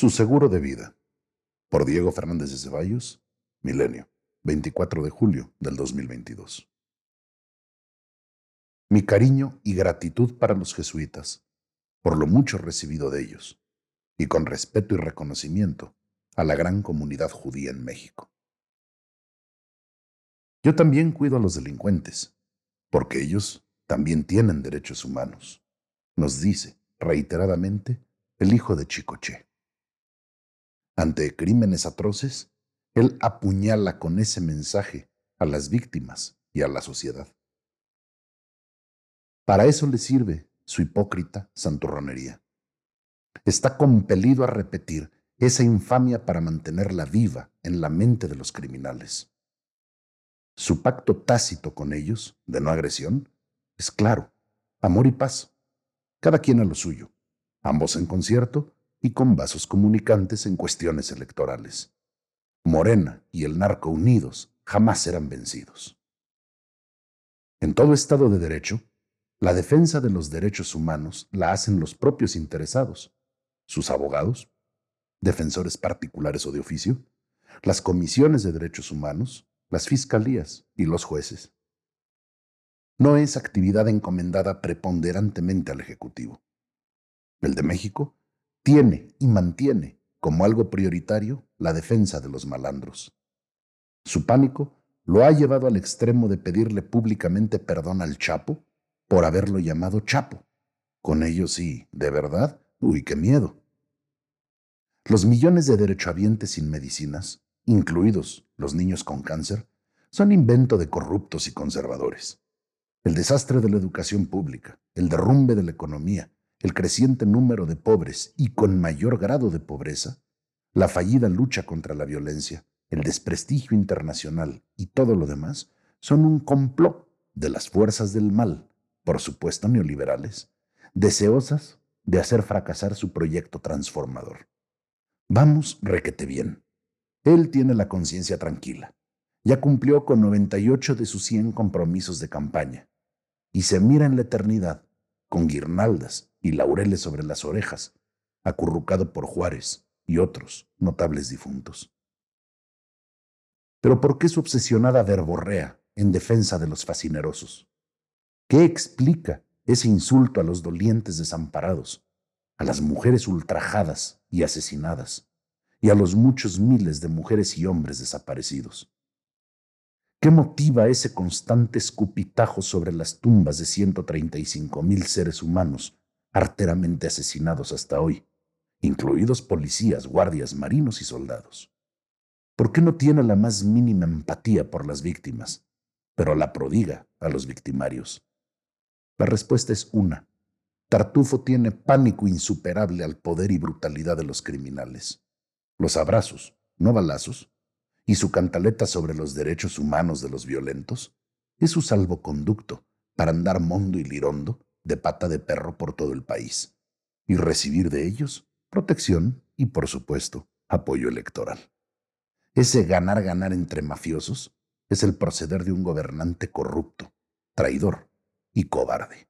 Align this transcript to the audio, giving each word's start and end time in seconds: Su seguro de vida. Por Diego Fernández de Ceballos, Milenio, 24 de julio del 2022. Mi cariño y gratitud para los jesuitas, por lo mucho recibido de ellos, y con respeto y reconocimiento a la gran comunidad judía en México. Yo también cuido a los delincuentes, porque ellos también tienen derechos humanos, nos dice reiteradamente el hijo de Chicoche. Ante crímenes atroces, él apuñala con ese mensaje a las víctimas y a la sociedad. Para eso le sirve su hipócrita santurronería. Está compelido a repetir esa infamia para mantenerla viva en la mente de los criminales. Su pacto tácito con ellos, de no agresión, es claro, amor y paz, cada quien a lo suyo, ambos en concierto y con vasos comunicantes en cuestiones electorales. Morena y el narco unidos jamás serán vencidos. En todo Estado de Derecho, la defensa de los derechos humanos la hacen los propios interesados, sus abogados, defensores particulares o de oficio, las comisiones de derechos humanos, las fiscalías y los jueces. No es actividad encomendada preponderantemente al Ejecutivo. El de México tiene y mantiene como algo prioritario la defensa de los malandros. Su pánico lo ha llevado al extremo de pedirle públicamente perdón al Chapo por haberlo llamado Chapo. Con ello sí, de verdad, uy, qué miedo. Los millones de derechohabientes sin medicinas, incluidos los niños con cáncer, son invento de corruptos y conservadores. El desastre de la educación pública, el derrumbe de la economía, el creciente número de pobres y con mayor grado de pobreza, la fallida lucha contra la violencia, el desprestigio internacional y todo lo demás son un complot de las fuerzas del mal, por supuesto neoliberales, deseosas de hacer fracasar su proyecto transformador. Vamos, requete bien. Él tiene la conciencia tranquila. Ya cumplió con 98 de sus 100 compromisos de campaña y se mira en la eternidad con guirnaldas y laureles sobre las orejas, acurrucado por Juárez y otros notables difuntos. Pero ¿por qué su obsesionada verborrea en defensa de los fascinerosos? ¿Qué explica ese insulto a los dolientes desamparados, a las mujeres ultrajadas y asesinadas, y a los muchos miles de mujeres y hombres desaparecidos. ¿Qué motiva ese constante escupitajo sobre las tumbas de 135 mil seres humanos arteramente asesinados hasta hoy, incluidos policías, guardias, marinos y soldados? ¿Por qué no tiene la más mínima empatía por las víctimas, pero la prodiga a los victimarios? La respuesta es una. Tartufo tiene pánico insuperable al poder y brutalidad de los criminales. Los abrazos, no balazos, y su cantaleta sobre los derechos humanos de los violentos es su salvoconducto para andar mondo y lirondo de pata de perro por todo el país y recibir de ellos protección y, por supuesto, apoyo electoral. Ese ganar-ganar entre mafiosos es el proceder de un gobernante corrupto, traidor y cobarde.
Su 0.00 0.08
seguro 0.08 0.48
de 0.48 0.60
vida. 0.60 0.96
Por 1.68 1.84
Diego 1.84 2.10
Fernández 2.10 2.50
de 2.50 2.56
Ceballos, 2.56 3.22
Milenio, 3.60 4.08
24 4.44 5.02
de 5.02 5.10
julio 5.10 5.52
del 5.60 5.76
2022. 5.76 6.72
Mi 8.88 9.04
cariño 9.04 9.60
y 9.62 9.74
gratitud 9.74 10.38
para 10.38 10.54
los 10.54 10.74
jesuitas, 10.74 11.44
por 12.00 12.16
lo 12.16 12.26
mucho 12.26 12.56
recibido 12.56 13.10
de 13.10 13.20
ellos, 13.20 13.62
y 14.16 14.24
con 14.26 14.46
respeto 14.46 14.94
y 14.94 14.96
reconocimiento 14.96 15.94
a 16.34 16.44
la 16.44 16.54
gran 16.54 16.80
comunidad 16.80 17.30
judía 17.30 17.70
en 17.70 17.84
México. 17.84 18.32
Yo 20.62 20.74
también 20.74 21.12
cuido 21.12 21.36
a 21.36 21.40
los 21.40 21.56
delincuentes, 21.56 22.34
porque 22.88 23.20
ellos 23.20 23.68
también 23.86 24.24
tienen 24.24 24.62
derechos 24.62 25.04
humanos, 25.04 25.62
nos 26.16 26.40
dice 26.40 26.80
reiteradamente 26.98 28.02
el 28.38 28.54
hijo 28.54 28.76
de 28.76 28.86
Chicoche. 28.86 29.49
Ante 31.00 31.34
crímenes 31.34 31.86
atroces, 31.86 32.52
él 32.92 33.16
apuñala 33.22 33.98
con 33.98 34.18
ese 34.18 34.42
mensaje 34.42 35.10
a 35.38 35.46
las 35.46 35.70
víctimas 35.70 36.38
y 36.52 36.60
a 36.60 36.68
la 36.68 36.82
sociedad. 36.82 37.26
Para 39.46 39.64
eso 39.64 39.86
le 39.86 39.96
sirve 39.96 40.50
su 40.66 40.82
hipócrita 40.82 41.50
santurronería. 41.54 42.42
Está 43.46 43.78
compelido 43.78 44.44
a 44.44 44.48
repetir 44.48 45.10
esa 45.38 45.62
infamia 45.62 46.26
para 46.26 46.42
mantenerla 46.42 47.06
viva 47.06 47.50
en 47.62 47.80
la 47.80 47.88
mente 47.88 48.28
de 48.28 48.34
los 48.36 48.52
criminales. 48.52 49.32
Su 50.54 50.82
pacto 50.82 51.16
tácito 51.16 51.74
con 51.74 51.94
ellos, 51.94 52.38
de 52.44 52.60
no 52.60 52.68
agresión, 52.68 53.30
es 53.78 53.90
claro, 53.90 54.34
amor 54.82 55.06
y 55.06 55.12
paz, 55.12 55.56
cada 56.20 56.40
quien 56.40 56.60
a 56.60 56.64
lo 56.64 56.74
suyo, 56.74 57.10
ambos 57.62 57.96
en 57.96 58.04
concierto 58.04 58.74
y 59.00 59.12
con 59.12 59.36
vasos 59.36 59.66
comunicantes 59.66 60.46
en 60.46 60.56
cuestiones 60.56 61.10
electorales. 61.10 61.94
Morena 62.64 63.24
y 63.30 63.44
el 63.44 63.58
narco 63.58 63.90
unidos 63.90 64.54
jamás 64.66 65.00
serán 65.00 65.28
vencidos. 65.28 65.98
En 67.60 67.74
todo 67.74 67.94
Estado 67.94 68.28
de 68.28 68.38
Derecho, 68.38 68.82
la 69.40 69.54
defensa 69.54 70.00
de 70.00 70.10
los 70.10 70.30
derechos 70.30 70.74
humanos 70.74 71.28
la 71.32 71.52
hacen 71.52 71.80
los 71.80 71.94
propios 71.94 72.36
interesados, 72.36 73.14
sus 73.66 73.90
abogados, 73.90 74.52
defensores 75.22 75.78
particulares 75.78 76.44
o 76.46 76.52
de 76.52 76.60
oficio, 76.60 77.02
las 77.62 77.80
comisiones 77.80 78.42
de 78.42 78.52
derechos 78.52 78.90
humanos, 78.90 79.48
las 79.70 79.88
fiscalías 79.88 80.66
y 80.74 80.84
los 80.84 81.04
jueces. 81.04 81.54
No 82.98 83.16
es 83.16 83.38
actividad 83.38 83.88
encomendada 83.88 84.60
preponderantemente 84.60 85.72
al 85.72 85.80
Ejecutivo. 85.80 86.42
El 87.40 87.54
de 87.54 87.62
México 87.62 88.19
tiene 88.70 89.08
y 89.18 89.26
mantiene 89.26 89.98
como 90.20 90.44
algo 90.44 90.70
prioritario 90.70 91.44
la 91.58 91.72
defensa 91.72 92.20
de 92.20 92.28
los 92.28 92.46
malandros. 92.46 93.18
Su 94.04 94.26
pánico 94.26 94.80
lo 95.04 95.24
ha 95.24 95.32
llevado 95.32 95.66
al 95.66 95.76
extremo 95.76 96.28
de 96.28 96.38
pedirle 96.38 96.80
públicamente 96.80 97.58
perdón 97.58 98.00
al 98.00 98.16
Chapo 98.16 98.64
por 99.08 99.24
haberlo 99.24 99.58
llamado 99.58 99.98
Chapo. 99.98 100.46
Con 101.02 101.24
ello 101.24 101.48
sí, 101.48 101.88
de 101.90 102.10
verdad, 102.10 102.60
uy, 102.78 103.02
qué 103.02 103.16
miedo. 103.16 103.60
Los 105.04 105.24
millones 105.24 105.66
de 105.66 105.76
derechohabientes 105.76 106.52
sin 106.52 106.70
medicinas, 106.70 107.42
incluidos 107.64 108.46
los 108.56 108.76
niños 108.76 109.02
con 109.02 109.22
cáncer, 109.22 109.66
son 110.12 110.30
invento 110.30 110.78
de 110.78 110.88
corruptos 110.88 111.48
y 111.48 111.52
conservadores. 111.52 112.40
El 113.02 113.16
desastre 113.16 113.60
de 113.60 113.68
la 113.68 113.78
educación 113.78 114.26
pública, 114.26 114.78
el 114.94 115.08
derrumbe 115.08 115.56
de 115.56 115.64
la 115.64 115.72
economía, 115.72 116.30
el 116.60 116.74
creciente 116.74 117.24
número 117.24 117.64
de 117.64 117.76
pobres 117.76 118.34
y 118.36 118.52
con 118.52 118.78
mayor 118.80 119.18
grado 119.18 119.50
de 119.50 119.60
pobreza, 119.60 120.22
la 120.72 120.88
fallida 120.88 121.28
lucha 121.28 121.64
contra 121.64 121.94
la 121.94 122.04
violencia, 122.04 122.66
el 122.90 123.00
desprestigio 123.00 123.76
internacional 123.76 124.62
y 124.76 124.86
todo 124.86 125.16
lo 125.16 125.26
demás 125.26 125.70
son 126.00 126.24
un 126.24 126.38
complot 126.38 127.08
de 127.34 127.48
las 127.48 127.70
fuerzas 127.70 128.12
del 128.12 128.30
mal, 128.30 128.68
por 129.04 129.20
supuesto 129.20 129.68
neoliberales, 129.68 130.52
deseosas 130.92 131.78
de 132.04 132.20
hacer 132.20 132.42
fracasar 132.42 132.94
su 132.94 133.12
proyecto 133.12 133.60
transformador. 133.60 134.48
Vamos, 135.28 135.78
requete 135.80 136.26
bien. 136.26 136.62
Él 137.24 137.50
tiene 137.50 137.74
la 137.74 137.88
conciencia 137.88 138.38
tranquila. 138.38 138.94
Ya 139.44 139.60
cumplió 139.60 140.04
con 140.04 140.20
98 140.20 140.94
de 140.94 141.06
sus 141.06 141.24
100 141.24 141.52
compromisos 141.52 142.18
de 142.18 142.28
campaña 142.28 142.88
y 143.52 143.62
se 143.62 143.80
mira 143.80 144.06
en 144.06 144.16
la 144.16 144.22
eternidad 144.22 144.84
con 145.28 145.46
guirnaldas 145.46 146.29
y 146.40 146.52
laureles 146.52 147.00
sobre 147.00 147.22
las 147.22 147.44
orejas, 147.44 147.94
acurrucado 148.44 149.12
por 149.12 149.26
Juárez 149.26 149.86
y 150.06 150.18
otros 150.18 150.68
notables 150.78 151.28
difuntos. 151.28 151.94
Pero 153.80 154.00
¿por 154.00 154.18
qué 154.18 154.28
su 154.28 154.40
obsesionada 154.40 155.02
verborrea 155.02 155.80
en 155.94 156.12
defensa 156.12 156.58
de 156.58 156.66
los 156.66 156.84
fascinerosos? 156.84 157.68
¿Qué 158.48 158.64
explica 158.64 159.42
ese 159.64 159.88
insulto 159.88 160.40
a 160.40 160.44
los 160.44 160.62
dolientes 160.62 161.18
desamparados, 161.18 162.04
a 162.56 162.64
las 162.64 162.80
mujeres 162.80 163.28
ultrajadas 163.28 164.20
y 164.28 164.42
asesinadas, 164.42 165.30
y 165.80 165.90
a 165.90 165.94
los 165.94 166.14
muchos 166.14 166.58
miles 166.58 167.00
de 167.00 167.08
mujeres 167.08 167.56
y 167.56 167.66
hombres 167.66 167.98
desaparecidos. 167.98 168.92
¿Qué 170.20 170.30
motiva 170.30 170.88
ese 170.88 171.14
constante 171.14 171.78
escupitajo 171.78 172.60
sobre 172.60 172.92
las 172.92 173.20
tumbas 173.20 173.58
de 173.58 173.64
135 173.64 174.82
mil 174.82 175.06
seres 175.06 175.42
humanos 175.42 175.98
arteramente 176.32 177.06
asesinados 177.06 177.72
hasta 177.72 178.00
hoy, 178.00 178.26
incluidos 178.80 179.42
policías, 179.42 180.06
guardias, 180.06 180.54
marinos 180.54 181.00
y 181.00 181.04
soldados? 181.04 181.72
¿Por 182.56 182.72
qué 182.72 182.80
no 182.80 182.96
tiene 182.96 183.22
la 183.22 183.36
más 183.36 183.64
mínima 183.64 184.04
empatía 184.04 184.70
por 184.70 184.86
las 184.86 185.02
víctimas, 185.02 185.64
pero 186.14 186.34
la 186.34 186.52
prodiga 186.52 187.06
a 187.18 187.28
los 187.28 187.46
victimarios? 187.46 188.22
La 189.18 189.26
respuesta 189.26 189.72
es 189.72 189.88
una. 189.92 190.28
Tartufo 190.88 191.42
tiene 191.42 191.70
pánico 191.70 192.26
insuperable 192.26 193.04
al 193.04 193.16
poder 193.16 193.52
y 193.52 193.58
brutalidad 193.58 194.16
de 194.16 194.24
los 194.24 194.42
criminales. 194.42 195.22
Los 195.78 195.96
abrazos, 195.96 196.56
no 196.76 196.92
balazos, 196.92 197.50
y 198.04 198.16
su 198.16 198.30
cantaleta 198.30 198.86
sobre 198.86 199.14
los 199.14 199.34
derechos 199.34 199.78
humanos 199.78 200.20
de 200.20 200.30
los 200.30 200.46
violentos 200.46 201.14
es 201.58 201.70
su 201.70 201.80
salvoconducto 201.80 202.84
para 203.14 203.30
andar 203.30 203.60
mondo 203.60 203.98
y 203.98 204.04
lirondo 204.04 204.58
de 204.84 204.96
pata 204.96 205.28
de 205.28 205.38
perro 205.38 205.76
por 205.76 205.94
todo 205.94 206.12
el 206.12 206.22
país 206.22 206.76
y 207.26 207.36
recibir 207.36 207.90
de 207.90 208.06
ellos 208.06 208.48
protección 208.70 209.42
y, 209.56 209.66
por 209.66 209.88
supuesto, 209.88 210.48
apoyo 210.68 211.08
electoral. 211.08 211.70
Ese 212.54 212.84
ganar-ganar 212.84 213.52
entre 213.52 213.82
mafiosos 213.82 214.56
es 214.88 215.02
el 215.02 215.16
proceder 215.16 215.64
de 215.64 215.72
un 215.72 215.82
gobernante 215.82 216.50
corrupto, 216.50 217.12
traidor 217.54 218.10
y 218.52 218.64
cobarde. 218.64 219.28